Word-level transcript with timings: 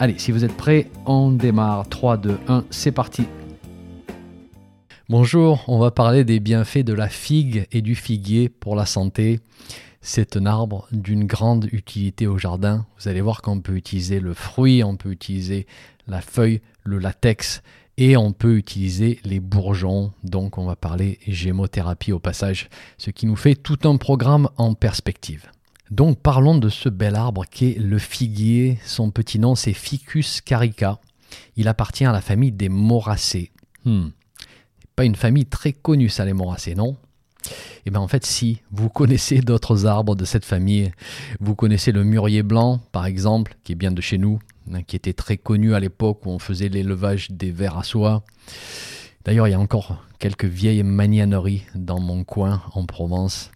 Allez, 0.00 0.16
si 0.16 0.30
vous 0.30 0.44
êtes 0.44 0.56
prêts, 0.56 0.88
on 1.06 1.32
démarre. 1.32 1.88
3, 1.88 2.18
2, 2.18 2.38
1, 2.46 2.64
c'est 2.70 2.92
parti. 2.92 3.24
Bonjour, 5.08 5.64
on 5.66 5.80
va 5.80 5.90
parler 5.90 6.22
des 6.22 6.38
bienfaits 6.38 6.84
de 6.84 6.92
la 6.92 7.08
figue 7.08 7.66
et 7.72 7.82
du 7.82 7.96
figuier 7.96 8.48
pour 8.48 8.76
la 8.76 8.86
santé. 8.86 9.40
C'est 10.00 10.36
un 10.36 10.46
arbre 10.46 10.86
d'une 10.92 11.24
grande 11.24 11.68
utilité 11.72 12.28
au 12.28 12.38
jardin. 12.38 12.86
Vous 13.00 13.08
allez 13.08 13.20
voir 13.20 13.42
qu'on 13.42 13.60
peut 13.60 13.74
utiliser 13.74 14.20
le 14.20 14.34
fruit, 14.34 14.84
on 14.84 14.94
peut 14.94 15.10
utiliser 15.10 15.66
la 16.06 16.20
feuille, 16.20 16.60
le 16.84 17.00
latex 17.00 17.60
et 17.96 18.16
on 18.16 18.32
peut 18.32 18.56
utiliser 18.56 19.18
les 19.24 19.40
bourgeons. 19.40 20.12
Donc 20.22 20.58
on 20.58 20.66
va 20.66 20.76
parler 20.76 21.18
gémothérapie 21.26 22.12
au 22.12 22.20
passage, 22.20 22.68
ce 22.98 23.10
qui 23.10 23.26
nous 23.26 23.34
fait 23.34 23.56
tout 23.56 23.80
un 23.82 23.96
programme 23.96 24.48
en 24.58 24.74
perspective. 24.74 25.50
Donc 25.90 26.20
parlons 26.20 26.58
de 26.58 26.68
ce 26.68 26.88
bel 26.88 27.14
arbre 27.14 27.44
qui 27.50 27.70
est 27.70 27.78
le 27.78 27.98
figuier. 27.98 28.78
Son 28.84 29.10
petit 29.10 29.38
nom 29.38 29.54
c'est 29.54 29.72
Ficus 29.72 30.40
carica. 30.40 30.98
Il 31.56 31.68
appartient 31.68 32.04
à 32.04 32.12
la 32.12 32.20
famille 32.20 32.52
des 32.52 32.68
moracées. 32.68 33.50
Hmm. 33.84 34.08
Pas 34.96 35.04
une 35.04 35.14
famille 35.14 35.46
très 35.46 35.72
connue 35.72 36.08
ça 36.08 36.24
les 36.24 36.32
moracées, 36.32 36.74
non? 36.74 36.96
Eh 37.86 37.90
bien 37.90 38.00
en 38.00 38.08
fait 38.08 38.26
si, 38.26 38.60
vous 38.70 38.88
connaissez 38.90 39.40
d'autres 39.40 39.86
arbres 39.86 40.14
de 40.14 40.24
cette 40.24 40.44
famille. 40.44 40.92
Vous 41.40 41.54
connaissez 41.54 41.92
le 41.92 42.04
mûrier 42.04 42.42
blanc 42.42 42.80
par 42.92 43.06
exemple, 43.06 43.56
qui 43.64 43.72
est 43.72 43.76
bien 43.76 43.92
de 43.92 44.00
chez 44.02 44.18
nous, 44.18 44.38
hein, 44.72 44.82
qui 44.82 44.96
était 44.96 45.14
très 45.14 45.38
connu 45.38 45.74
à 45.74 45.80
l'époque 45.80 46.26
où 46.26 46.30
on 46.30 46.38
faisait 46.38 46.68
l'élevage 46.68 47.30
des 47.30 47.50
vers 47.50 47.78
à 47.78 47.84
soie. 47.84 48.24
D'ailleurs 49.24 49.48
il 49.48 49.52
y 49.52 49.54
a 49.54 49.60
encore 49.60 50.04
quelques 50.18 50.44
vieilles 50.44 50.82
magnaneries 50.82 51.62
dans 51.74 52.00
mon 52.00 52.24
coin 52.24 52.62
en 52.74 52.84
Provence. 52.84 53.50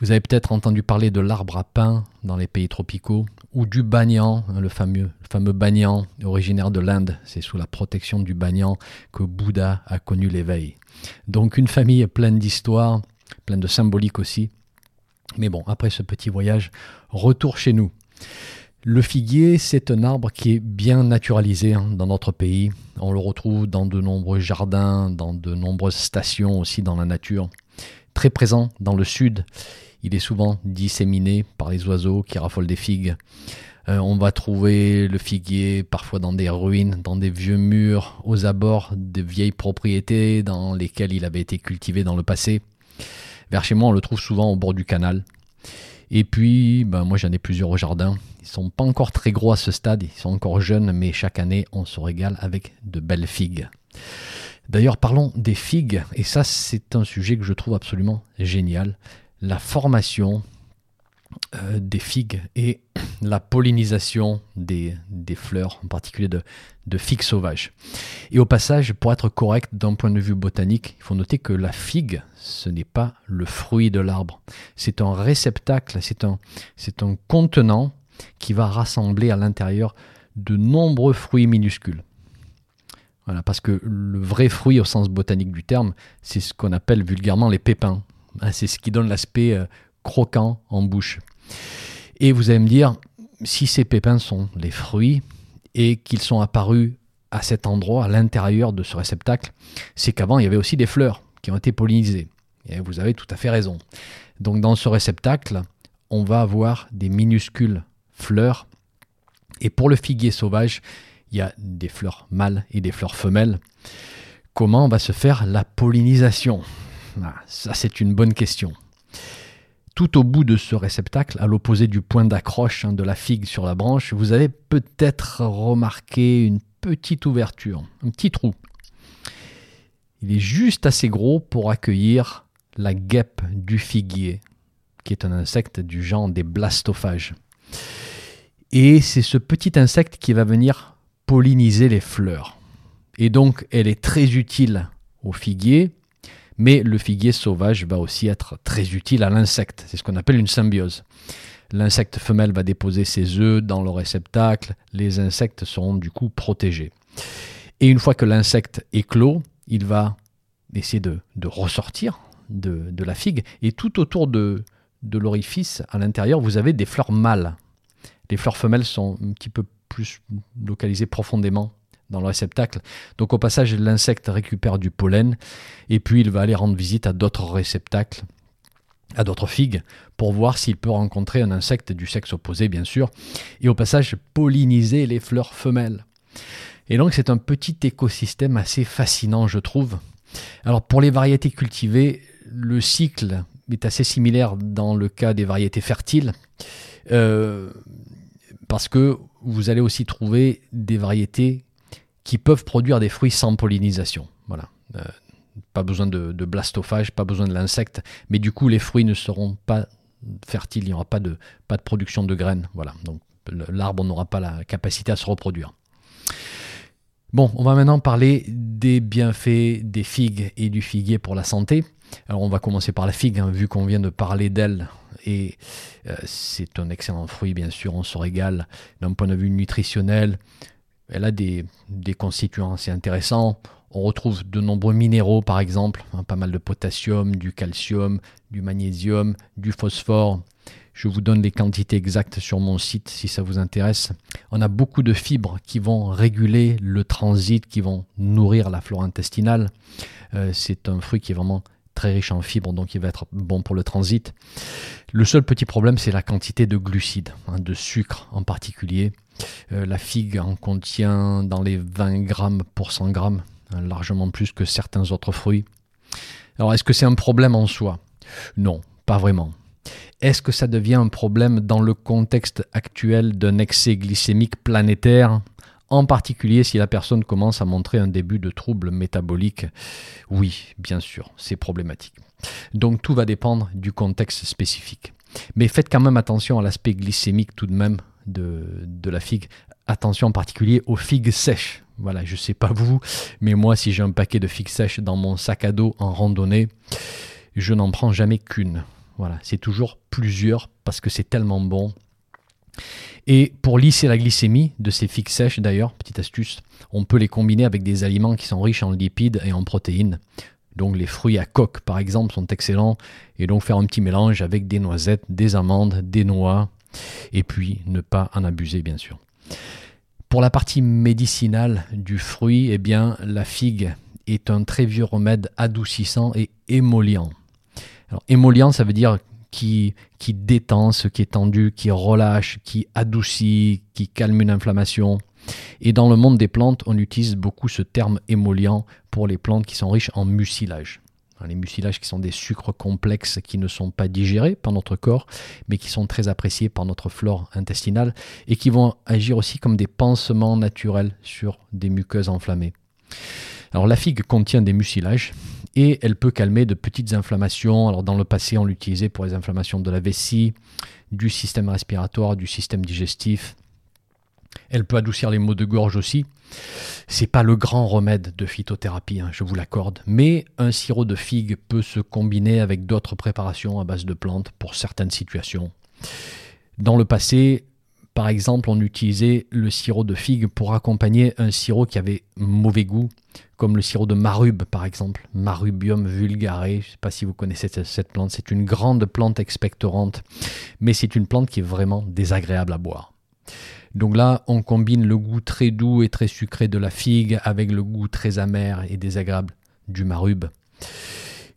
Vous 0.00 0.10
avez 0.12 0.20
peut-être 0.20 0.52
entendu 0.52 0.82
parler 0.82 1.10
de 1.10 1.20
l'arbre 1.20 1.58
à 1.58 1.64
pain 1.64 2.04
dans 2.24 2.36
les 2.36 2.46
pays 2.46 2.70
tropicaux, 2.70 3.26
ou 3.52 3.66
du 3.66 3.82
banyan, 3.82 4.44
le 4.58 4.70
fameux, 4.70 5.10
le 5.34 5.52
banyan 5.52 6.06
originaire 6.24 6.70
de 6.70 6.80
l'Inde. 6.80 7.18
C'est 7.24 7.42
sous 7.42 7.58
la 7.58 7.66
protection 7.66 8.20
du 8.20 8.32
banyan 8.32 8.78
que 9.12 9.24
Bouddha 9.24 9.82
a 9.84 9.98
connu 9.98 10.30
l'éveil. 10.30 10.76
Donc 11.28 11.58
une 11.58 11.68
famille 11.68 12.06
pleine 12.06 12.38
d'histoires, 12.38 13.02
pleine 13.44 13.60
de 13.60 13.66
symbolique 13.66 14.18
aussi. 14.18 14.48
Mais 15.36 15.50
bon, 15.50 15.62
après 15.66 15.90
ce 15.90 16.02
petit 16.02 16.30
voyage, 16.30 16.70
retour 17.10 17.58
chez 17.58 17.74
nous. 17.74 17.90
Le 18.82 19.02
figuier, 19.02 19.58
c'est 19.58 19.90
un 19.90 20.02
arbre 20.02 20.30
qui 20.32 20.52
est 20.52 20.60
bien 20.60 21.04
naturalisé 21.04 21.74
hein, 21.74 21.86
dans 21.92 22.06
notre 22.06 22.32
pays. 22.32 22.70
On 22.98 23.12
le 23.12 23.18
retrouve 23.18 23.66
dans 23.66 23.84
de 23.84 24.00
nombreux 24.00 24.40
jardins, 24.40 25.10
dans 25.10 25.34
de 25.34 25.54
nombreuses 25.54 25.96
stations 25.96 26.58
aussi 26.58 26.80
dans 26.80 26.96
la 26.96 27.04
nature. 27.04 27.50
Présent 28.28 28.68
dans 28.80 28.94
le 28.94 29.04
sud. 29.04 29.46
Il 30.02 30.14
est 30.14 30.20
souvent 30.20 30.60
disséminé 30.64 31.44
par 31.56 31.70
les 31.70 31.86
oiseaux 31.86 32.22
qui 32.22 32.38
raffolent 32.38 32.66
des 32.66 32.76
figues. 32.76 33.16
Euh, 33.88 33.98
on 33.98 34.16
va 34.16 34.32
trouver 34.32 35.08
le 35.08 35.18
figuier 35.18 35.82
parfois 35.82 36.18
dans 36.18 36.32
des 36.32 36.50
ruines, 36.50 37.00
dans 37.02 37.16
des 37.16 37.30
vieux 37.30 37.56
murs, 37.56 38.20
aux 38.24 38.44
abords 38.44 38.92
de 38.94 39.22
vieilles 39.22 39.52
propriétés 39.52 40.42
dans 40.42 40.74
lesquelles 40.74 41.12
il 41.12 41.24
avait 41.24 41.40
été 41.40 41.58
cultivé 41.58 42.04
dans 42.04 42.16
le 42.16 42.22
passé. 42.22 42.60
Vers 43.50 43.64
chez 43.64 43.74
moi, 43.74 43.88
on 43.88 43.92
le 43.92 44.00
trouve 44.00 44.20
souvent 44.20 44.50
au 44.50 44.56
bord 44.56 44.74
du 44.74 44.84
canal. 44.84 45.24
Et 46.10 46.24
puis, 46.24 46.84
ben, 46.84 47.04
moi 47.04 47.16
j'en 47.18 47.32
ai 47.32 47.38
plusieurs 47.38 47.70
au 47.70 47.76
jardin. 47.76 48.16
Ils 48.42 48.48
sont 48.48 48.70
pas 48.70 48.84
encore 48.84 49.12
très 49.12 49.32
gros 49.32 49.52
à 49.52 49.56
ce 49.56 49.70
stade, 49.70 50.02
ils 50.02 50.20
sont 50.20 50.30
encore 50.30 50.60
jeunes, 50.60 50.92
mais 50.92 51.12
chaque 51.12 51.38
année 51.38 51.64
on 51.72 51.84
se 51.84 52.00
régale 52.00 52.36
avec 52.40 52.74
de 52.84 53.00
belles 53.00 53.26
figues. 53.26 53.68
D'ailleurs, 54.70 54.98
parlons 54.98 55.32
des 55.34 55.56
figues, 55.56 56.04
et 56.14 56.22
ça 56.22 56.44
c'est 56.44 56.94
un 56.94 57.02
sujet 57.02 57.36
que 57.36 57.42
je 57.42 57.52
trouve 57.52 57.74
absolument 57.74 58.22
génial 58.38 58.96
la 59.42 59.58
formation 59.58 60.44
euh, 61.56 61.80
des 61.80 61.98
figues 61.98 62.40
et 62.54 62.80
la 63.20 63.40
pollinisation 63.40 64.40
des, 64.54 64.94
fleurs, 65.34 65.80
en 65.84 65.88
particulier 65.88 66.28
de, 66.28 66.44
de, 66.86 66.98
figues 66.98 67.22
sauvages. 67.22 67.72
Et 68.30 68.38
au 68.38 68.46
passage, 68.46 68.92
pour 68.92 69.12
être 69.12 69.28
correct 69.28 69.70
d'un 69.72 69.94
point 69.94 70.12
de 70.12 70.20
vue 70.20 70.36
botanique, 70.36 70.94
il 71.00 71.02
faut 71.02 71.16
noter 71.16 71.38
que 71.38 71.52
la 71.52 71.72
figue, 71.72 72.22
ce 72.36 72.68
n'est 72.68 72.84
pas 72.84 73.14
le 73.26 73.46
fruit 73.46 73.90
de 73.90 73.98
l'arbre. 73.98 74.40
C'est 74.76 75.00
un 75.00 75.14
réceptacle, 75.14 75.98
c'est 76.00 76.22
un, 76.22 76.38
c'est 76.76 77.02
un 77.02 77.16
contenant 77.26 77.92
qui 78.38 78.52
va 78.52 78.66
rassembler 78.66 79.32
à 79.32 79.36
l'intérieur 79.36 79.96
de 80.36 80.56
nombreux 80.56 81.12
fruits 81.12 81.48
minuscules. 81.48 82.04
Parce 83.44 83.60
que 83.60 83.80
le 83.82 84.18
vrai 84.18 84.48
fruit 84.48 84.80
au 84.80 84.84
sens 84.84 85.08
botanique 85.08 85.52
du 85.52 85.62
terme, 85.62 85.94
c'est 86.22 86.40
ce 86.40 86.52
qu'on 86.52 86.72
appelle 86.72 87.04
vulgairement 87.04 87.48
les 87.48 87.58
pépins. 87.58 88.02
Ah, 88.40 88.52
c'est 88.52 88.66
ce 88.66 88.78
qui 88.78 88.90
donne 88.90 89.08
l'aspect 89.08 89.52
euh, 89.52 89.66
croquant 90.02 90.60
en 90.68 90.82
bouche. 90.82 91.20
Et 92.18 92.32
vous 92.32 92.50
allez 92.50 92.58
me 92.58 92.68
dire, 92.68 92.94
si 93.42 93.66
ces 93.66 93.84
pépins 93.84 94.18
sont 94.18 94.48
les 94.56 94.70
fruits 94.70 95.22
et 95.74 95.96
qu'ils 95.96 96.20
sont 96.20 96.40
apparus 96.40 96.92
à 97.30 97.42
cet 97.42 97.66
endroit, 97.66 98.04
à 98.04 98.08
l'intérieur 98.08 98.72
de 98.72 98.82
ce 98.82 98.96
réceptacle, 98.96 99.52
c'est 99.94 100.12
qu'avant 100.12 100.38
il 100.38 100.44
y 100.44 100.46
avait 100.46 100.56
aussi 100.56 100.76
des 100.76 100.86
fleurs 100.86 101.22
qui 101.42 101.50
ont 101.50 101.56
été 101.56 101.72
pollinisées. 101.72 102.28
Et 102.68 102.80
vous 102.80 103.00
avez 103.00 103.14
tout 103.14 103.26
à 103.30 103.36
fait 103.36 103.50
raison. 103.50 103.78
Donc 104.40 104.60
dans 104.60 104.76
ce 104.76 104.88
réceptacle, 104.88 105.62
on 106.10 106.24
va 106.24 106.40
avoir 106.40 106.88
des 106.92 107.08
minuscules 107.08 107.84
fleurs. 108.12 108.66
Et 109.60 109.70
pour 109.70 109.88
le 109.88 109.96
figuier 109.96 110.30
sauvage, 110.30 110.82
il 111.30 111.38
y 111.38 111.40
a 111.40 111.52
des 111.58 111.88
fleurs 111.88 112.26
mâles 112.30 112.64
et 112.70 112.80
des 112.80 112.92
fleurs 112.92 113.16
femelles. 113.16 113.58
Comment 114.54 114.88
va 114.88 114.98
se 114.98 115.12
faire 115.12 115.46
la 115.46 115.64
pollinisation? 115.64 116.62
Ah, 117.22 117.34
ça, 117.46 117.74
c'est 117.74 118.00
une 118.00 118.14
bonne 118.14 118.34
question. 118.34 118.72
Tout 119.94 120.18
au 120.18 120.24
bout 120.24 120.44
de 120.44 120.56
ce 120.56 120.74
réceptacle, 120.74 121.38
à 121.40 121.46
l'opposé 121.46 121.86
du 121.86 122.00
point 122.00 122.24
d'accroche 122.24 122.84
hein, 122.84 122.92
de 122.92 123.02
la 123.02 123.14
figue 123.14 123.44
sur 123.44 123.64
la 123.64 123.74
branche, 123.74 124.12
vous 124.12 124.32
avez 124.32 124.48
peut-être 124.48 125.44
remarqué 125.44 126.44
une 126.46 126.60
petite 126.80 127.26
ouverture, 127.26 127.84
un 128.04 128.10
petit 128.10 128.30
trou. 128.30 128.54
Il 130.22 130.32
est 130.32 130.40
juste 130.40 130.86
assez 130.86 131.08
gros 131.08 131.40
pour 131.40 131.70
accueillir 131.70 132.46
la 132.76 132.94
guêpe 132.94 133.42
du 133.50 133.78
figuier, 133.78 134.40
qui 135.04 135.12
est 135.12 135.24
un 135.24 135.32
insecte 135.32 135.80
du 135.80 136.02
genre 136.02 136.28
des 136.28 136.42
blastophages. 136.42 137.34
Et 138.72 139.00
c'est 139.00 139.22
ce 139.22 139.38
petit 139.38 139.78
insecte 139.78 140.16
qui 140.18 140.32
va 140.32 140.44
venir 140.44 140.96
polliniser 141.30 141.88
les 141.88 142.00
fleurs. 142.00 142.56
Et 143.16 143.30
donc, 143.30 143.64
elle 143.70 143.86
est 143.86 144.00
très 144.00 144.32
utile 144.32 144.88
au 145.22 145.32
figuier 145.32 145.92
mais 146.58 146.82
le 146.82 146.98
figuier 146.98 147.32
sauvage 147.32 147.86
va 147.86 147.96
aussi 147.96 148.26
être 148.26 148.58
très 148.64 148.92
utile 148.92 149.22
à 149.22 149.30
l'insecte. 149.30 149.84
C'est 149.86 149.96
ce 149.96 150.02
qu'on 150.02 150.16
appelle 150.16 150.36
une 150.36 150.46
symbiose. 150.46 151.04
L'insecte 151.72 152.18
femelle 152.18 152.52
va 152.52 152.62
déposer 152.62 153.06
ses 153.06 153.38
œufs 153.38 153.62
dans 153.62 153.82
le 153.82 153.88
réceptacle, 153.88 154.74
les 154.92 155.20
insectes 155.20 155.64
seront 155.64 155.94
du 155.94 156.10
coup 156.10 156.28
protégés. 156.28 156.92
Et 157.80 157.86
une 157.86 157.98
fois 157.98 158.12
que 158.12 158.26
l'insecte 158.26 158.84
clos, 159.08 159.42
il 159.68 159.86
va 159.86 160.18
essayer 160.74 161.00
de, 161.00 161.20
ressortir 161.44 162.20
de, 162.50 162.92
la 163.04 163.14
figue. 163.14 163.42
Et 163.62 163.72
tout 163.72 164.00
autour 164.00 164.26
de, 164.26 164.62
de 165.02 165.18
l'orifice, 165.18 165.82
à 165.88 165.96
l'intérieur, 165.96 166.40
vous 166.40 166.58
avez 166.58 166.74
des 166.74 166.84
fleurs 166.84 167.10
mâles. 167.10 167.56
Les 168.30 168.36
fleurs 168.36 168.58
femelles 168.58 168.84
sont 168.84 169.16
un 169.22 169.32
petit 169.32 169.48
peu 169.48 169.64
plus 169.90 170.22
localisées 170.64 171.04
profondément 171.04 171.74
dans 172.08 172.20
le 172.20 172.26
réceptacle. 172.26 172.80
Donc 173.18 173.34
au 173.34 173.38
passage, 173.38 173.74
l'insecte 173.74 174.28
récupère 174.28 174.78
du 174.78 174.90
pollen 174.90 175.36
et 175.90 176.00
puis 176.00 176.22
il 176.22 176.30
va 176.30 176.40
aller 176.40 176.54
rendre 176.54 176.74
visite 176.74 177.06
à 177.06 177.12
d'autres 177.12 177.44
réceptacles, 177.44 178.22
à 179.16 179.24
d'autres 179.24 179.46
figues, 179.46 179.82
pour 180.16 180.32
voir 180.32 180.56
s'il 180.56 180.76
peut 180.76 180.90
rencontrer 180.90 181.42
un 181.42 181.50
insecte 181.50 181.92
du 181.92 182.06
sexe 182.06 182.32
opposé, 182.32 182.68
bien 182.68 182.84
sûr, 182.84 183.10
et 183.60 183.68
au 183.68 183.74
passage 183.74 184.16
polliniser 184.32 185.06
les 185.06 185.20
fleurs 185.20 185.54
femelles. 185.54 186.06
Et 186.88 186.96
donc 186.96 187.12
c'est 187.12 187.30
un 187.30 187.36
petit 187.36 187.76
écosystème 187.82 188.56
assez 188.56 188.84
fascinant, 188.84 189.46
je 189.46 189.58
trouve. 189.58 189.98
Alors 190.64 190.82
pour 190.82 191.00
les 191.00 191.10
variétés 191.10 191.50
cultivées, 191.50 192.22
le 192.46 192.80
cycle 192.80 193.44
est 193.70 193.84
assez 193.84 194.04
similaire 194.04 194.56
dans 194.56 194.96
le 194.96 195.08
cas 195.08 195.34
des 195.34 195.44
variétés 195.44 195.80
fertiles. 195.80 196.32
Euh, 197.12 197.70
parce 198.70 198.86
que 198.86 199.18
vous 199.42 199.68
allez 199.68 199.80
aussi 199.80 200.06
trouver 200.06 200.62
des 200.72 200.96
variétés 200.96 201.64
qui 202.22 202.38
peuvent 202.38 202.64
produire 202.64 203.00
des 203.00 203.08
fruits 203.08 203.32
sans 203.32 203.56
pollinisation. 203.56 204.28
Euh, 204.94 205.02
pas 205.72 205.82
besoin 205.82 206.06
de, 206.06 206.32
blastophage, 206.44 207.10
pas 207.10 207.24
besoin 207.24 207.48
de 207.48 207.52
l'insecte, 207.52 208.00
mais 208.28 208.38
du 208.38 208.52
coup 208.52 208.68
les 208.68 208.78
fruits 208.78 209.04
ne 209.04 209.14
seront 209.14 209.56
pas 209.66 209.88
fertiles, 210.46 210.84
il 210.84 210.88
n'y 210.88 210.92
aura 210.92 211.04
pas 211.04 211.18
de, 211.18 211.36
pas 211.66 211.78
de 211.78 211.82
production 211.82 212.22
de 212.22 212.32
graines. 212.36 212.68
Voilà. 212.74 212.94
Donc 213.02 213.20
l'arbre 213.68 214.04
n'aura 214.04 214.26
pas 214.26 214.38
la 214.38 214.62
capacité 214.62 215.10
à 215.10 215.16
se 215.16 215.26
reproduire. 215.26 215.72
Bon, 217.32 217.50
on 217.56 217.64
va 217.64 217.74
maintenant 217.74 217.98
parler 217.98 218.44
des 218.46 219.00
bienfaits 219.00 219.82
des 219.82 220.04
figues 220.04 220.52
et 220.56 220.70
du 220.70 220.80
figuier 220.80 221.18
pour 221.18 221.34
la 221.34 221.42
santé. 221.42 221.84
Alors 222.28 222.42
on 222.42 222.48
va 222.48 222.60
commencer 222.60 222.92
par 222.92 223.06
la 223.06 223.12
figue, 223.12 223.40
hein, 223.40 223.50
vu 223.50 223.66
qu'on 223.66 223.84
vient 223.84 224.00
de 224.00 224.10
parler 224.10 224.48
d'elle. 224.48 224.88
Et 225.26 225.56
euh, 226.06 226.16
c'est 226.24 226.78
un 226.78 226.90
excellent 226.90 227.26
fruit, 227.26 227.54
bien 227.54 227.70
sûr, 227.70 227.94
on 227.94 228.02
se 228.02 228.16
régale. 228.18 228.66
D'un 229.00 229.12
point 229.12 229.26
de 229.26 229.34
vue 229.34 229.50
nutritionnel, 229.50 230.38
elle 231.08 231.24
a 231.24 231.30
des, 231.30 231.64
constituants 232.18 232.74
assez 232.74 232.90
intéressants. 232.90 233.60
On 233.90 234.02
retrouve 234.02 234.48
de 234.48 234.60
nombreux 234.60 234.94
minéraux, 234.94 235.42
par 235.42 235.58
exemple, 235.58 236.04
hein, 236.12 236.22
pas 236.22 236.36
mal 236.36 236.52
de 236.52 236.58
potassium, 236.58 237.34
du 237.34 237.52
calcium, 237.52 238.20
du 238.50 238.62
magnésium, 238.62 239.34
du 239.56 239.72
phosphore. 239.72 240.42
Je 240.92 241.08
vous 241.08 241.20
donne 241.20 241.42
les 241.42 241.50
quantités 241.50 241.96
exactes 241.96 242.40
sur 242.40 242.60
mon 242.60 242.78
site 242.78 243.08
si 243.08 243.26
ça 243.26 243.42
vous 243.42 243.58
intéresse. 243.58 244.12
On 244.50 244.60
a 244.60 244.68
beaucoup 244.68 245.02
de 245.02 245.12
fibres 245.12 245.58
qui 245.64 245.78
vont 245.78 246.06
réguler 246.06 246.76
le 246.80 247.04
transit, 247.04 247.66
qui 247.66 247.80
vont 247.80 248.04
nourrir 248.18 248.70
la 248.70 248.80
flore 248.80 249.02
intestinale. 249.02 249.70
Euh, 250.34 250.50
c'est 250.52 250.88
un 250.88 251.00
fruit 251.00 251.20
qui 251.20 251.32
est 251.32 251.34
vraiment 251.34 251.64
très 251.94 252.12
riche 252.12 252.32
en 252.32 252.42
fibres, 252.42 252.72
donc 252.72 252.94
il 252.94 253.00
va 253.00 253.08
être 253.08 253.26
bon 253.32 253.62
pour 253.62 253.74
le 253.74 253.84
transit. 253.84 254.32
Le 255.12 255.24
seul 255.24 255.42
petit 255.42 255.64
problème, 255.64 255.98
c'est 255.98 256.12
la 256.12 256.22
quantité 256.22 256.66
de 256.66 256.76
glucides, 256.76 257.30
hein, 257.48 257.58
de 257.58 257.74
sucre 257.74 258.28
en 258.32 258.42
particulier. 258.42 259.12
Euh, 259.72 259.86
la 259.86 259.98
figue 259.98 260.38
en 260.38 260.56
contient 260.56 261.42
dans 261.42 261.62
les 261.62 261.76
20 261.76 262.20
grammes 262.20 262.62
pour 262.74 262.92
100 262.92 263.10
grammes, 263.10 263.42
hein, 263.72 263.80
largement 263.82 264.30
plus 264.30 264.52
que 264.52 264.64
certains 264.64 265.10
autres 265.10 265.32
fruits. 265.32 265.64
Alors, 266.58 266.74
est-ce 266.74 266.84
que 266.84 266.92
c'est 266.92 267.06
un 267.06 267.14
problème 267.14 267.54
en 267.54 267.66
soi? 267.66 267.98
Non, 268.56 268.80
pas 269.06 269.18
vraiment. 269.18 269.52
Est-ce 270.20 270.42
que 270.42 270.52
ça 270.52 270.66
devient 270.66 270.96
un 270.96 271.08
problème 271.08 271.60
dans 271.60 271.80
le 271.80 271.94
contexte 271.94 272.66
actuel 272.72 273.38
d'un 273.38 273.58
excès 273.58 273.96
glycémique 273.96 274.62
planétaire? 274.62 275.40
En 275.90 276.06
particulier 276.06 276.64
si 276.64 276.78
la 276.78 276.86
personne 276.86 277.24
commence 277.24 277.60
à 277.60 277.64
montrer 277.64 277.98
un 277.98 278.06
début 278.06 278.38
de 278.38 278.50
trouble 278.50 278.90
métabolique. 278.90 279.66
Oui, 280.30 280.74
bien 280.78 281.00
sûr, 281.00 281.30
c'est 281.36 281.56
problématique. 281.56 282.14
Donc 282.72 283.02
tout 283.02 283.14
va 283.14 283.24
dépendre 283.24 283.68
du 283.74 283.92
contexte 283.92 284.44
spécifique. 284.44 285.12
Mais 285.56 285.68
faites 285.68 285.88
quand 285.88 286.00
même 286.00 286.16
attention 286.16 286.58
à 286.58 286.62
l'aspect 286.62 286.94
glycémique 286.94 287.54
tout 287.54 287.66
de 287.66 287.72
même 287.72 287.98
de, 288.26 288.64
de, 288.84 289.10
la 289.10 289.20
figue. 289.20 289.46
Attention 289.86 290.28
en 290.28 290.32
particulier 290.32 290.82
aux 290.86 290.96
figues 290.96 291.30
sèches. 291.30 291.82
Voilà, 291.98 292.24
je 292.24 292.32
ne 292.32 292.38
sais 292.38 292.54
pas 292.54 292.72
vous, 292.72 293.00
mais 293.40 293.54
moi 293.54 293.76
si 293.76 293.92
j'ai 293.92 294.02
un 294.02 294.10
paquet 294.10 294.40
de 294.40 294.46
figues 294.46 294.68
sèches 294.68 295.00
dans 295.00 295.16
mon 295.16 295.36
sac 295.36 295.64
à 295.64 295.72
dos 295.72 295.94
en 295.98 296.12
randonnée, 296.12 296.68
je 297.56 297.74
n'en 297.74 297.90
prends 297.90 298.12
jamais 298.12 298.38
qu'une. 298.38 298.84
Voilà, 299.18 299.38
c'est 299.42 299.58
toujours 299.58 299.98
plusieurs 300.08 300.70
parce 300.84 301.00
que 301.00 301.10
c'est 301.10 301.28
tellement 301.28 301.60
bon 301.60 301.92
et 303.26 303.52
pour 303.62 303.78
lisser 303.78 304.08
la 304.08 304.18
glycémie 304.18 304.72
de 304.78 304.90
ces 304.90 305.08
figues 305.08 305.28
sèches, 305.28 305.60
d'ailleurs, 305.60 305.92
petite 305.92 306.18
astuce, 306.18 306.60
on 306.92 307.04
peut 307.04 307.18
les 307.18 307.28
combiner 307.28 307.64
avec 307.64 307.82
des 307.82 308.04
aliments 308.04 308.34
qui 308.34 308.46
sont 308.46 308.60
riches 308.60 308.82
en 308.82 308.90
lipides 308.90 309.40
et 309.44 309.52
en 309.52 309.62
protéines. 309.62 310.18
Donc 310.76 310.96
les 310.96 311.06
fruits 311.06 311.38
à 311.38 311.44
coque, 311.44 311.80
par 311.80 311.98
exemple, 311.98 312.32
sont 312.34 312.46
excellents. 312.46 312.96
Et 313.38 313.46
donc 313.46 313.62
faire 313.62 313.76
un 313.76 313.84
petit 313.84 314.00
mélange 314.00 314.42
avec 314.42 314.68
des 314.68 314.78
noisettes, 314.78 315.24
des 315.28 315.56
amandes, 315.56 316.02
des 316.02 316.24
noix. 316.24 316.70
Et 317.32 317.42
puis 317.42 317.82
ne 317.86 318.00
pas 318.00 318.30
en 318.34 318.44
abuser, 318.44 318.82
bien 318.82 318.96
sûr. 318.96 319.18
Pour 320.28 320.40
la 320.40 320.50
partie 320.50 320.80
médicinale 320.80 321.84
du 321.92 322.18
fruit, 322.18 322.70
eh 322.70 322.78
bien, 322.78 323.16
la 323.24 323.44
figue 323.44 323.94
est 324.26 324.50
un 324.50 324.64
très 324.64 324.86
vieux 324.86 325.04
remède 325.04 325.50
adoucissant 325.56 326.32
et 326.34 326.50
émollient. 326.68 327.30
Alors, 328.10 328.22
émollient, 328.28 328.72
ça 328.72 328.84
veut 328.84 328.92
dire 328.92 329.18
qui, 329.50 329.94
qui 330.18 330.34
détend 330.34 330.92
ce 330.92 331.08
qui 331.08 331.22
est 331.22 331.32
tendu, 331.32 331.72
qui 331.74 331.90
relâche, 331.90 332.58
qui 332.64 332.86
adoucit, 332.94 333.82
qui 333.94 334.08
calme 334.08 334.40
une 334.40 334.50
inflammation. 334.50 335.18
Et 335.80 335.92
dans 335.92 336.08
le 336.08 336.16
monde 336.16 336.38
des 336.38 336.48
plantes, 336.48 336.82
on 336.86 336.96
utilise 336.98 337.36
beaucoup 337.36 337.68
ce 337.68 337.82
terme 337.82 338.20
émollient 338.28 338.84
pour 339.10 339.26
les 339.26 339.38
plantes 339.38 339.66
qui 339.66 339.76
sont 339.76 339.90
riches 339.90 340.10
en 340.14 340.24
mucilage. 340.24 341.00
Les 341.46 341.54
mucilages 341.54 342.00
qui 342.00 342.08
sont 342.08 342.18
des 342.18 342.30
sucres 342.30 342.76
complexes 342.76 343.38
qui 343.42 343.56
ne 343.56 343.66
sont 343.66 343.90
pas 343.90 344.08
digérés 344.08 344.56
par 344.56 344.72
notre 344.72 344.96
corps, 344.96 345.26
mais 345.68 345.78
qui 345.78 345.88
sont 345.88 346.06
très 346.06 346.28
appréciés 346.28 346.68
par 346.68 346.84
notre 346.84 347.08
flore 347.08 347.48
intestinale 347.54 348.14
et 348.46 348.56
qui 348.56 348.68
vont 348.68 348.94
agir 349.06 349.38
aussi 349.38 349.58
comme 349.58 349.76
des 349.76 349.86
pansements 349.86 350.56
naturels 350.56 351.16
sur 351.22 351.58
des 351.72 351.88
muqueuses 351.88 352.28
enflammées. 352.28 352.74
Alors 353.72 353.86
la 353.86 353.96
figue 353.96 354.22
contient 354.22 354.62
des 354.62 354.72
mucilages 354.72 355.32
et 355.76 355.98
elle 356.02 356.16
peut 356.16 356.30
calmer 356.30 356.66
de 356.66 356.74
petites 356.74 357.12
inflammations. 357.12 357.88
Alors 357.88 358.02
dans 358.02 358.16
le 358.16 358.24
passé, 358.24 358.58
on 358.58 358.64
l'utilisait 358.64 359.08
pour 359.08 359.24
les 359.24 359.34
inflammations 359.34 359.80
de 359.80 359.90
la 359.90 360.00
vessie, 360.00 360.52
du 361.12 361.30
système 361.30 361.68
respiratoire, 361.68 362.36
du 362.36 362.46
système 362.46 362.84
digestif. 362.84 363.56
Elle 364.68 364.84
peut 364.84 364.96
adoucir 364.96 365.30
les 365.30 365.38
maux 365.38 365.54
de 365.54 365.64
gorge 365.64 365.96
aussi. 365.96 366.24
C'est 367.06 367.28
pas 367.28 367.44
le 367.44 367.54
grand 367.54 367.86
remède 367.86 368.34
de 368.36 368.46
phytothérapie, 368.46 369.20
hein, 369.20 369.30
je 369.32 369.44
vous 369.44 369.54
l'accorde, 369.54 370.00
mais 370.06 370.44
un 370.58 370.72
sirop 370.72 371.04
de 371.04 371.14
figue 371.14 371.56
peut 371.68 371.82
se 371.82 372.00
combiner 372.00 372.60
avec 372.60 372.86
d'autres 372.86 373.14
préparations 373.14 373.78
à 373.78 373.84
base 373.84 374.04
de 374.04 374.14
plantes 374.14 374.50
pour 374.58 374.74
certaines 374.74 375.10
situations. 375.10 375.70
Dans 376.78 376.96
le 376.96 377.04
passé, 377.04 377.64
par 378.20 378.28
exemple, 378.28 378.68
on 378.68 378.78
utilisait 378.82 379.46
le 379.48 379.70
sirop 379.70 380.04
de 380.04 380.14
figue 380.14 380.46
pour 380.46 380.74
accompagner 380.74 381.32
un 381.38 381.50
sirop 381.50 381.86
qui 381.86 381.98
avait 381.98 382.22
mauvais 382.36 382.84
goût, 382.84 383.08
comme 383.56 383.76
le 383.76 383.80
sirop 383.80 384.04
de 384.04 384.12
marube 384.12 384.64
par 384.64 384.84
exemple, 384.84 385.26
Marubium 385.32 386.06
vulgare. 386.06 386.66
Je 386.66 386.76
ne 386.76 386.82
sais 386.82 386.98
pas 387.00 387.10
si 387.10 387.24
vous 387.24 387.32
connaissez 387.32 387.70
cette 387.82 388.12
plante, 388.12 388.30
c'est 388.30 388.50
une 388.50 388.66
grande 388.66 389.06
plante 389.06 389.40
expectorante, 389.40 390.22
mais 390.80 390.92
c'est 390.92 391.16
une 391.16 391.26
plante 391.26 391.48
qui 391.48 391.60
est 391.60 391.62
vraiment 391.62 392.04
désagréable 392.06 392.74
à 392.74 392.76
boire. 392.76 393.14
Donc 393.94 394.14
là, 394.18 394.44
on 394.48 394.60
combine 394.62 395.06
le 395.06 395.16
goût 395.16 395.40
très 395.40 395.70
doux 395.70 396.02
et 396.02 396.10
très 396.10 396.28
sucré 396.28 396.68
de 396.68 396.76
la 396.76 396.90
figue 396.90 397.40
avec 397.42 397.72
le 397.72 397.82
goût 397.82 398.06
très 398.06 398.38
amer 398.38 398.84
et 398.90 398.98
désagréable 398.98 399.54
du 399.88 400.04
marube. 400.04 400.44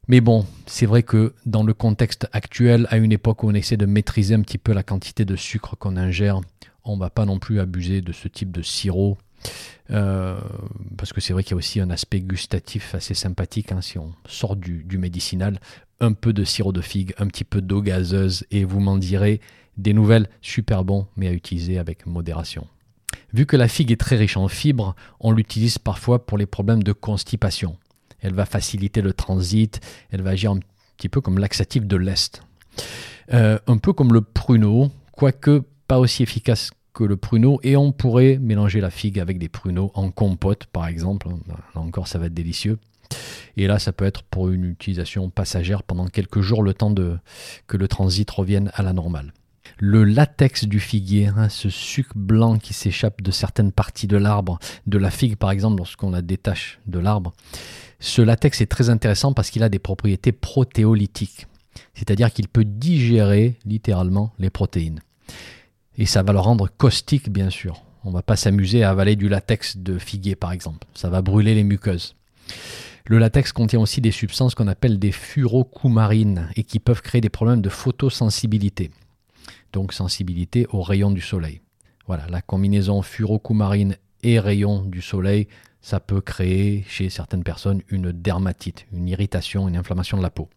Mais 0.08 0.20
bon, 0.20 0.46
c'est 0.66 0.86
vrai 0.86 1.04
que 1.04 1.34
dans 1.46 1.64
le 1.64 1.74
contexte 1.74 2.28
actuel, 2.34 2.88
à 2.90 2.98
une 2.98 3.12
époque 3.12 3.44
où 3.44 3.50
on 3.50 3.54
essaie 3.54 3.78
de 3.78 3.86
maîtriser 3.86 4.36
un 4.36 4.42
petit 4.42 4.58
peu 4.58 4.74
la 4.74 4.84
quantité 4.84 5.24
de 5.24 5.36
sucre 5.36 5.78
qu'on 5.78 5.96
ingère, 5.96 6.42
on 6.84 6.96
ne 6.96 7.00
va 7.00 7.10
pas 7.10 7.26
non 7.26 7.40
plus 7.40 7.60
abuser 7.60 8.02
de 8.02 8.12
ce 8.12 8.28
type 8.28 8.52
de 8.52 8.62
sirop. 8.62 9.18
Euh, 9.92 10.40
parce 10.98 11.12
que 11.14 11.22
c'est 11.22 11.34
vrai 11.34 11.44
qu'il 11.44 11.52
y 11.52 11.54
a 11.54 11.58
aussi 11.58 11.80
un 11.80 11.90
aspect 11.90 12.22
gustatif 12.22 12.96
assez 12.96 13.14
sympathique 13.14 13.72
hein, 13.72 13.82
si 13.82 13.98
on 13.98 14.14
sort 14.26 14.56
du, 14.56 14.84
du, 14.84 14.98
médicinal. 14.98 15.60
Un 16.00 16.14
peu 16.14 16.34
de 16.34 16.44
sirop 16.44 16.74
de 16.74 16.82
figue, 16.82 17.14
un 17.18 17.28
petit 17.28 17.46
peu 17.46 17.62
d'eau 17.62 17.82
gazeuse, 17.82 18.46
et 18.52 18.66
vous 18.66 18.82
m'en 18.82 18.98
direz 18.98 19.40
des 19.78 19.94
nouvelles 19.94 20.30
super 20.42 20.84
bon, 20.84 21.08
mais 21.16 21.28
à 21.28 21.32
utiliser 21.32 21.78
avec 21.78 22.06
modération. 22.06 22.68
Vu 23.32 23.46
que 23.46 23.56
la 23.56 23.68
figue 23.68 23.92
est 23.92 24.00
très 24.00 24.18
riche 24.18 24.38
en 24.38 24.48
fibres, 24.48 24.96
on 25.20 25.32
l'utilise 25.32 25.78
parfois 25.78 26.26
pour 26.26 26.38
les 26.38 26.46
problèmes 26.46 26.84
de 26.84 26.92
constipation 26.92 27.78
elle 28.24 28.34
va 28.34 28.46
faciliter 28.46 29.02
le 29.02 29.14
transit, 29.14 29.80
elle 30.12 30.24
va 30.24 30.32
agir 30.32 30.52
un 30.52 30.60
petit 30.98 31.10
peu 31.10 31.22
comme 31.22 31.38
laxatif 31.38 31.86
de 31.86 31.96
l'Est. 31.96 32.42
Euh, 33.34 33.60
un 33.68 33.78
peu 33.78 33.94
comme 33.94 34.14
le 34.14 34.22
pruneau, 34.22 34.90
quoique 35.12 35.64
pas 35.88 36.00
aussi 36.00 36.24
efficace 36.24 36.72
que 36.94 37.04
le 37.04 37.18
pruneau, 37.18 37.60
et 37.64 37.76
on 37.76 37.92
pourrait 37.92 38.38
mélanger 38.40 38.80
la 38.80 38.90
figue 38.90 39.20
avec 39.20 39.40
des 39.40 39.50
pruneaux 39.50 39.92
en 39.96 40.12
compote, 40.12 40.66
par 40.66 40.88
exemple. 40.88 41.28
Là 41.48 41.82
encore, 41.82 42.08
ça 42.08 42.20
va 42.20 42.28
être 42.28 42.34
délicieux. 42.34 42.78
Et 43.58 43.68
là, 43.68 43.80
ça 43.80 43.92
peut 43.94 44.06
être 44.06 44.24
pour 44.24 44.50
une 44.50 44.66
utilisation 44.66 45.30
passagère 45.30 45.84
pendant 45.84 46.08
quelques 46.08 46.42
jours, 46.42 46.64
le 46.64 46.74
temps 46.74 46.94
que 47.68 47.78
le 47.78 47.88
transit 47.88 48.30
revienne 48.30 48.72
à 48.74 48.84
la 48.84 48.94
normale. 48.94 49.34
Le 49.80 50.04
latex 50.04 50.66
du 50.66 50.80
figuier, 50.80 51.28
hein, 51.28 51.50
ce 51.50 51.70
sucre 51.70 52.14
blanc 52.16 52.58
qui 52.58 52.74
s'échappe 52.74 53.22
de 53.22 53.32
certaines 53.32 53.72
parties 53.72 54.08
de 54.08 54.18
l'arbre, 54.18 54.60
de 54.88 54.98
la 54.98 55.10
figue 55.10 55.36
par 55.36 55.52
exemple, 55.52 55.78
lorsqu'on 55.78 56.12
la 56.12 56.22
détache 56.22 56.80
de 56.86 57.00
l'arbre, 57.00 57.34
ce 58.04 58.22
latex 58.22 58.60
est 58.60 58.66
très 58.66 58.90
intéressant 58.90 59.32
parce 59.32 59.50
qu'il 59.50 59.64
a 59.64 59.70
des 59.70 59.80
propriétés 59.80 60.34
protéolytiques, 60.34 61.48
c'est-à-dire 61.94 62.34
qu'il 62.34 62.50
peut 62.50 62.66
digérer 62.66 63.58
littéralement 63.66 64.34
les 64.40 64.50
protéines. 64.50 65.00
Et 65.98 66.06
ça 66.06 66.22
va 66.22 66.34
le 66.34 66.40
rendre 66.40 66.68
caustique, 66.68 67.30
bien 67.30 67.50
sûr. 67.50 67.82
On 68.04 68.10
ne 68.10 68.14
va 68.14 68.22
pas 68.22 68.36
s'amuser 68.36 68.84
à 68.84 68.90
avaler 68.90 69.16
du 69.16 69.30
latex 69.30 69.78
de 69.78 69.98
figuier, 69.98 70.36
par 70.36 70.52
exemple. 70.52 70.86
Ça 70.94 71.10
va 71.10 71.22
brûler 71.22 71.56
les 71.56 71.64
muqueuses. 71.64 72.18
Le 73.06 73.20
latex 73.20 73.54
contient 73.54 73.80
aussi 73.80 74.02
des 74.02 74.12
substances 74.12 74.54
qu'on 74.54 74.68
appelle 74.68 75.00
des 75.00 75.14
furocoumarines 75.14 76.50
et 76.58 76.66
qui 76.66 76.80
peuvent 76.80 77.02
créer 77.02 77.22
des 77.22 77.30
problèmes 77.30 77.62
de 77.62 77.70
photosensibilité. 77.70 78.92
Donc 79.72 79.94
sensibilité 79.94 80.68
aux 80.72 80.82
rayons 80.82 81.12
du 81.12 81.22
soleil. 81.22 81.62
Voilà, 82.08 82.28
la 82.28 82.42
combinaison 82.42 83.02
furocoumarine 83.02 83.96
et 84.24 84.42
rayons 84.42 84.84
du 84.84 85.02
soleil 85.02 85.48
ça 85.84 86.00
peut 86.00 86.22
créer 86.22 86.84
chez 86.88 87.10
certaines 87.10 87.44
personnes 87.44 87.82
une 87.90 88.12
dermatite, 88.12 88.88
une 88.94 89.10
irritation, 89.10 89.68
une 89.68 89.76
inflammation 89.76 90.18
de 90.18 90.24
la 90.24 90.32
peau. 90.32 90.50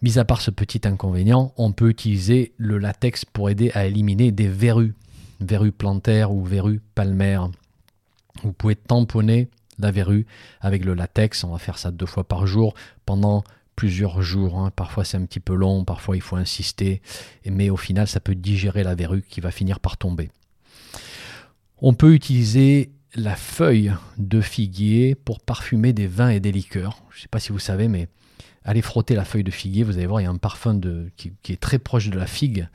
Mis 0.00 0.18
à 0.18 0.24
part 0.24 0.40
ce 0.40 0.50
petit 0.50 0.80
inconvénient, 0.84 1.52
on 1.58 1.70
peut 1.70 1.90
utiliser 1.90 2.54
le 2.56 2.78
latex 2.78 3.24
pour 3.24 3.50
aider 3.50 3.70
à 3.74 3.86
éliminer 3.86 4.32
des 4.32 4.48
verrues, 4.48 4.94
verrues 5.38 5.70
plantaires 5.70 6.32
ou 6.32 6.42
verrues 6.42 6.80
palmaires. 6.94 7.50
Vous 8.42 8.52
pouvez 8.52 8.74
tamponner 8.74 9.48
la 9.78 9.90
verrue 9.90 10.26
avec 10.60 10.84
le 10.84 10.94
latex, 10.94 11.44
on 11.44 11.52
va 11.52 11.58
faire 11.58 11.78
ça 11.78 11.90
deux 11.90 12.06
fois 12.06 12.24
par 12.24 12.46
jour 12.46 12.74
pendant 13.04 13.44
plusieurs 13.76 14.22
jours. 14.22 14.58
Hein. 14.58 14.72
Parfois 14.74 15.04
c'est 15.04 15.18
un 15.18 15.26
petit 15.26 15.40
peu 15.40 15.54
long, 15.54 15.84
parfois 15.84 16.16
il 16.16 16.22
faut 16.22 16.36
insister, 16.36 17.02
mais 17.44 17.68
au 17.68 17.76
final 17.76 18.08
ça 18.08 18.18
peut 18.18 18.34
digérer 18.34 18.82
la 18.82 18.94
verrue 18.94 19.22
qui 19.28 19.42
va 19.42 19.50
finir 19.50 19.78
par 19.78 19.98
tomber. 19.98 20.30
On 21.82 21.92
peut 21.92 22.14
utiliser 22.14 22.92
la 23.14 23.36
feuille 23.36 23.92
de 24.18 24.40
figuier 24.40 25.14
pour 25.14 25.40
parfumer 25.40 25.92
des 25.92 26.06
vins 26.06 26.30
et 26.30 26.40
des 26.40 26.52
liqueurs. 26.52 27.02
Je 27.10 27.18
ne 27.18 27.22
sais 27.22 27.28
pas 27.28 27.40
si 27.40 27.52
vous 27.52 27.58
savez, 27.58 27.88
mais 27.88 28.08
allez 28.64 28.82
frotter 28.82 29.14
la 29.14 29.24
feuille 29.24 29.44
de 29.44 29.50
figuier, 29.50 29.84
vous 29.84 29.98
allez 29.98 30.06
voir, 30.06 30.20
il 30.20 30.24
y 30.24 30.26
a 30.26 30.30
un 30.30 30.36
parfum 30.36 30.80
qui, 31.16 31.32
est 31.48 31.60
très 31.60 31.78
proche 31.78 32.08
de 32.08 32.18
la 32.18 32.26
figue. 32.26 32.68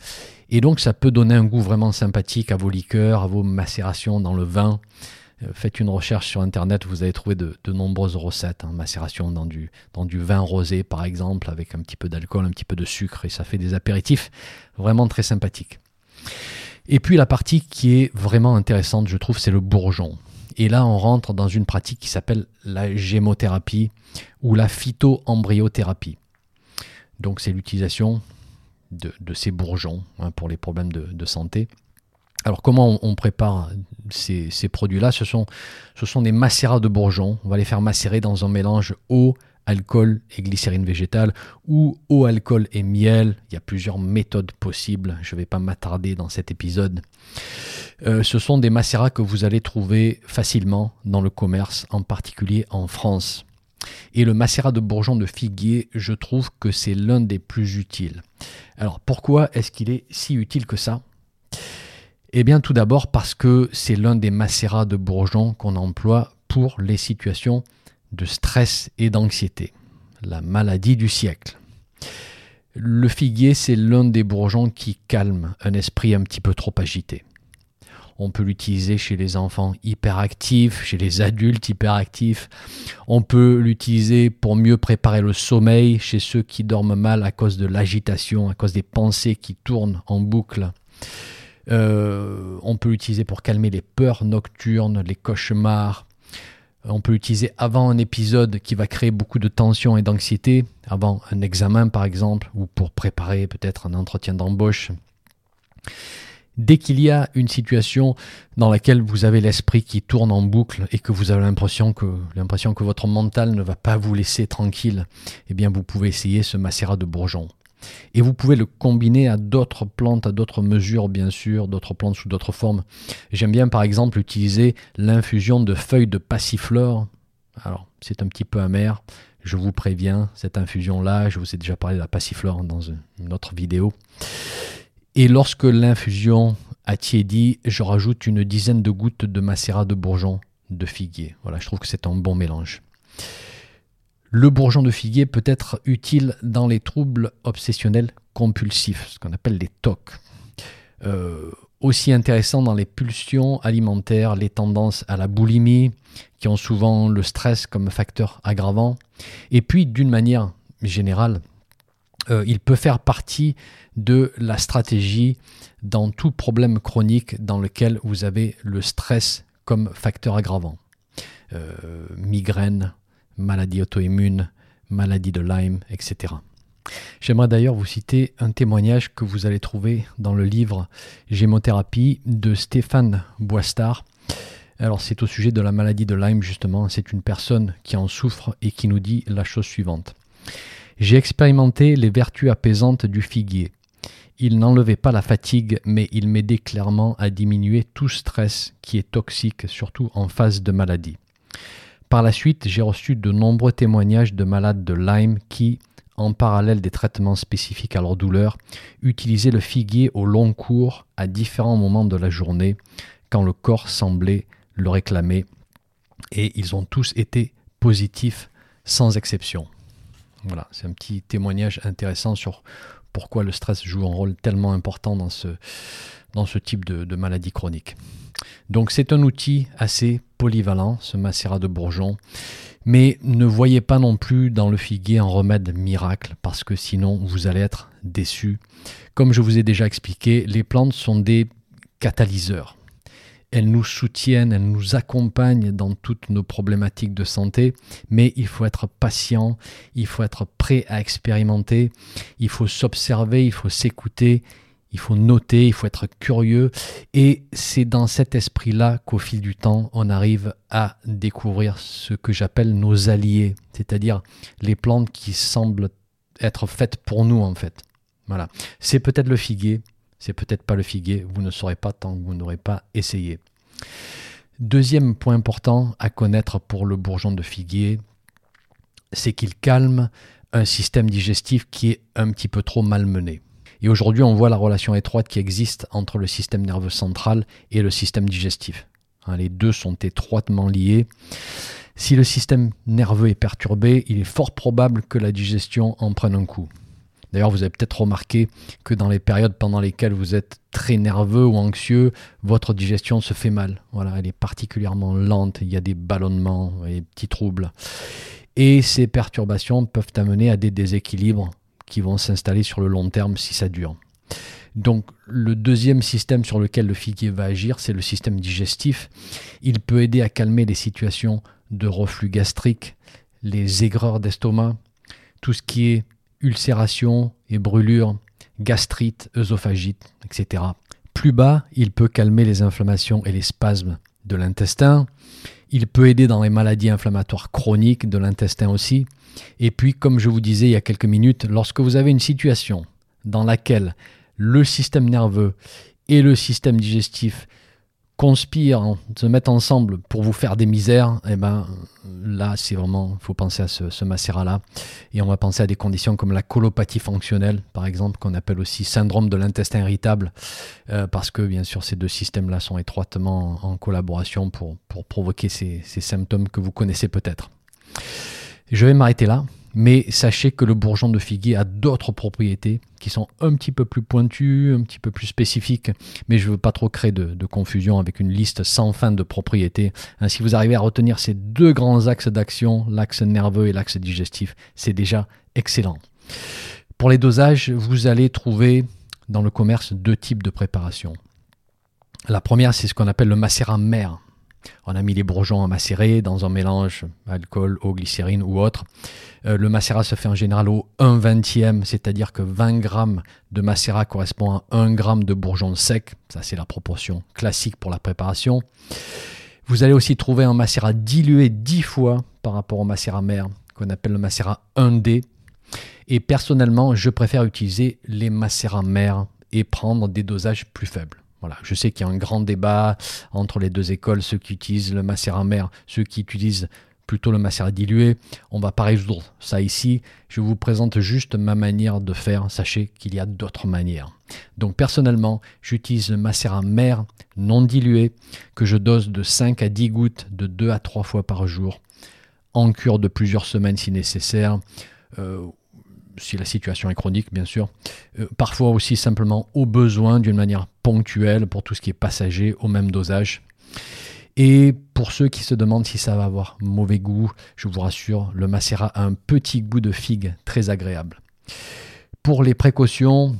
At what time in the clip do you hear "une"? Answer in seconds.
5.79-5.89, 21.47-21.65, 107.35-107.47, 132.81-133.33, 138.27-138.43, 187.11-187.21, 342.11-342.19, 378.19-378.31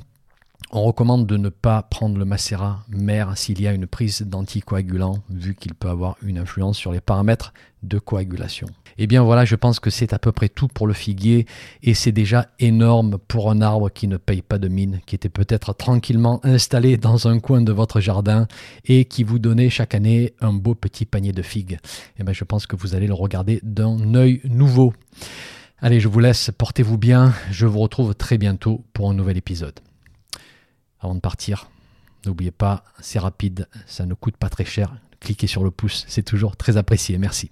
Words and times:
on 0.72 0.84
recommande 0.84 1.26
de 1.26 1.38
ne 1.38 1.48
pas 1.48 1.84
prendre 1.84 2.18
le 2.18 2.26
macérat 2.26 2.84
mère 2.90 3.38
s'il 3.38 3.62
y 3.62 3.68
a 3.68 3.72
une 3.72 3.88
prise 3.88 4.24
d'anticoagulant, 4.24 5.20
vu 5.30 5.56
qu'il 5.56 5.74
peut 5.74 5.90
avoir 5.90 6.18
une 6.22 6.40
influence 6.40 6.78
sur 6.78 6.92
les 6.92 7.00
paramètres 7.00 7.54
de 7.82 7.98
coagulation. 7.98 8.68
Eh 8.98 9.08
bien 9.08 9.22
voilà, 9.24 9.46
je 9.46 9.56
pense 9.56 9.80
que 9.80 9.90
c'est 9.90 10.14
à 10.14 10.20
peu 10.20 10.32
près 10.32 10.50
tout 10.50 10.68
pour 10.68 10.88
le 10.88 10.94
figuier 10.94 11.46
et 11.84 11.94
c'est 11.94 12.12
déjà 12.12 12.48
énorme 12.60 13.18
pour 13.28 13.52
un 13.52 13.62
arbre 13.62 13.90
qui 13.90 14.08
ne 14.08 14.18
paye 14.18 14.42
pas 14.42 14.58
de 14.58 14.68
mine, 14.68 15.02
qui 15.06 15.16
était 15.16 15.30
peut-être 15.30 15.74
tranquillement 15.74 16.40
installé 16.44 16.98
dans 16.98 17.28
un 17.28 17.40
coin 17.40 17.62
de 17.62 17.72
votre 17.72 18.00
jardin 18.00 18.48
et 18.86 19.06
qui 19.06 19.24
vous 19.24 19.40
donnait 19.40 19.70
chaque 19.70 19.94
année 19.94 20.34
un 20.42 20.54
beau 20.54 20.74
petit 20.76 21.06
panier 21.06 21.32
de 21.32 21.42
figues. 21.42 21.80
Eh 22.20 22.24
bien 22.24 22.34
je 22.34 22.44
pense 22.44 22.66
que 22.66 22.76
vous 22.76 22.96
allez 22.96 23.08
le 23.08 23.14
regarder 23.14 23.60
d'un 23.64 24.16
œil 24.16 24.42
nouveau. 24.46 24.94
Allez, 25.80 26.00
je 26.00 26.08
vous 26.08 26.20
laisse, 26.20 26.50
portez-vous 26.58 26.98
bien, 26.98 27.34
je 27.52 27.68
vous 27.68 27.80
retrouve 27.80 28.16
très 28.16 28.40
bientôt 28.40 28.84
pour 28.94 29.12
un 29.12 29.14
nouvel 29.14 29.38
épisode. 29.38 29.80
Avant 31.00 31.14
de 31.14 31.20
partir, 31.20 31.70
n'oubliez 32.26 32.50
pas, 32.50 32.84
c'est 33.00 33.20
rapide, 33.20 33.68
ça 33.86 34.08
ne 34.08 34.16
coûte 34.16 34.38
pas 34.38 34.50
très 34.50 34.66
cher. 34.66 34.98
Cliquez 35.20 35.46
sur 35.46 35.64
le 35.64 35.70
pouce, 35.70 36.04
c'est 36.08 36.24
toujours 36.24 36.58
très 36.58 36.78
apprécié. 36.78 37.20
Merci. 37.20 37.52